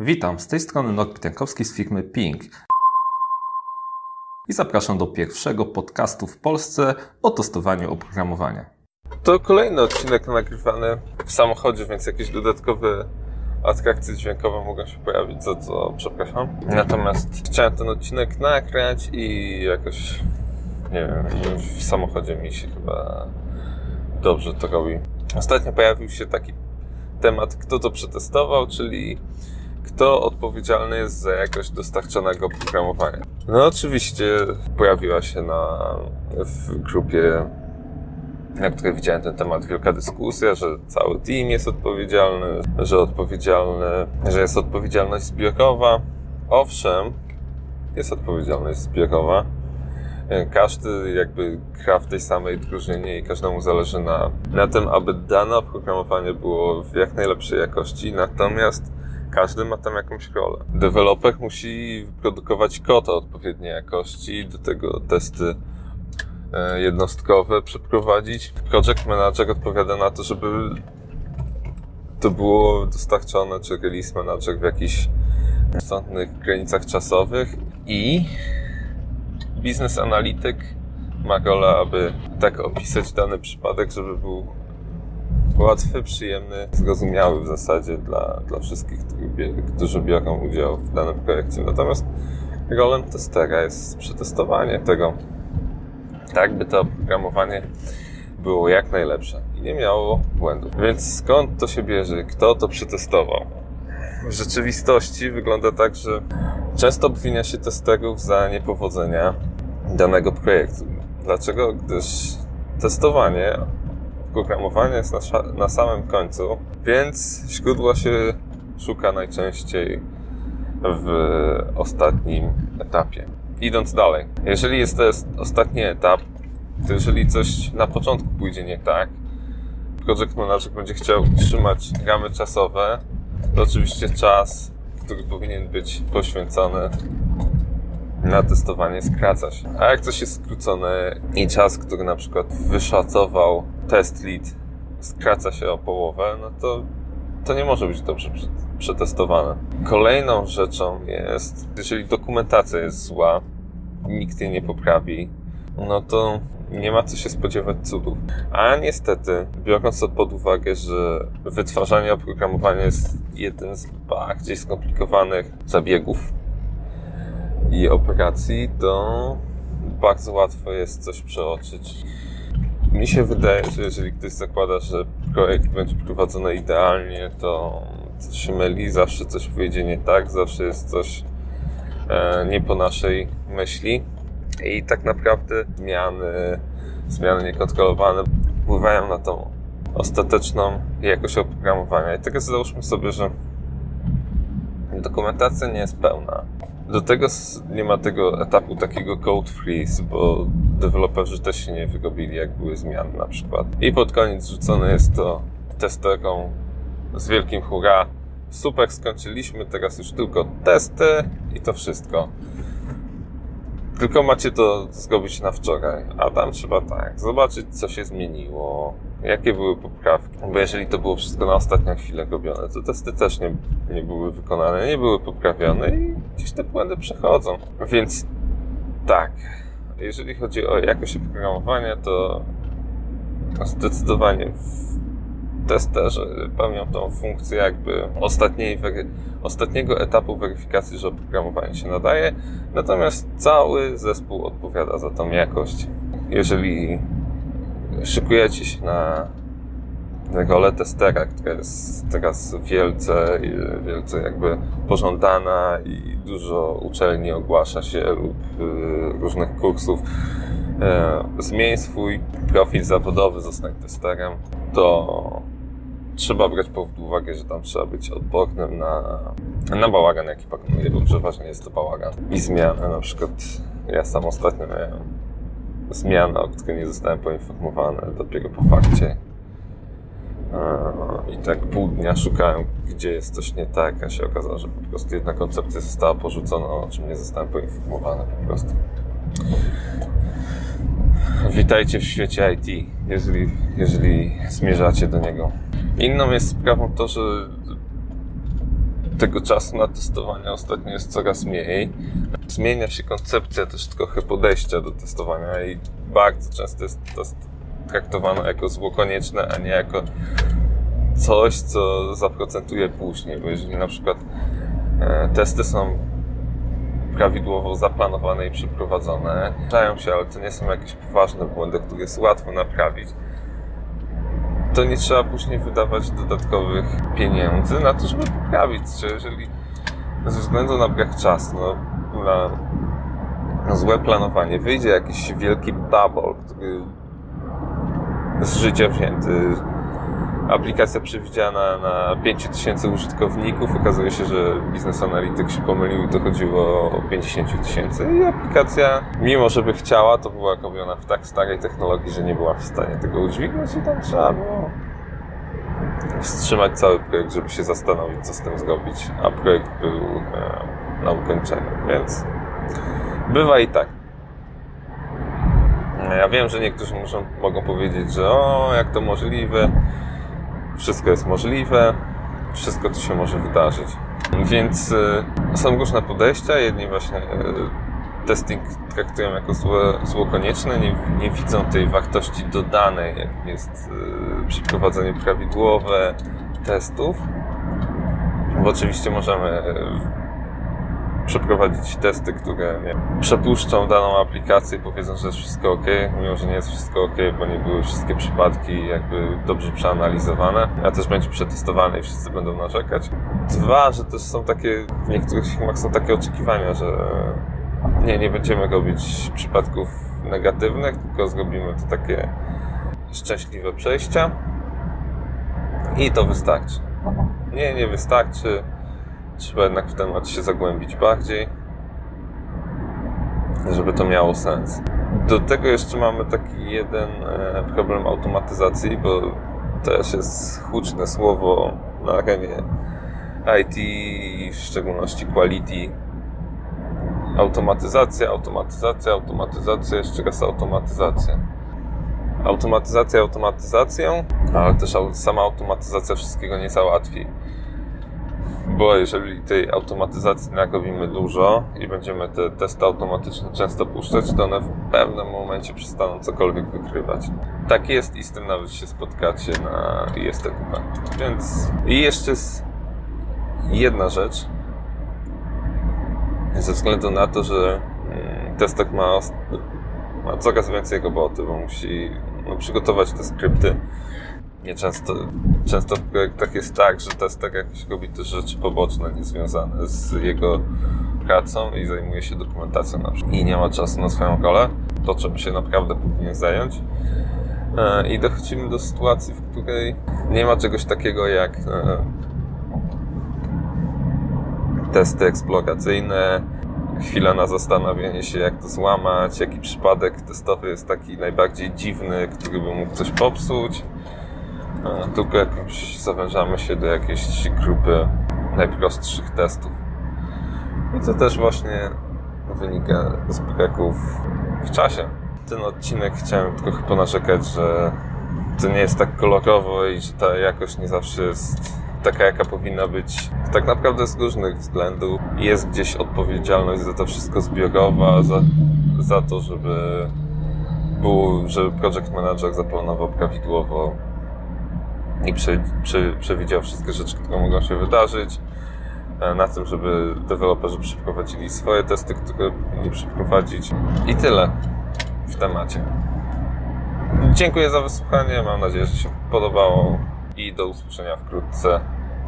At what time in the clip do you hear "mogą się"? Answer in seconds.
14.64-14.98, 537.40-537.76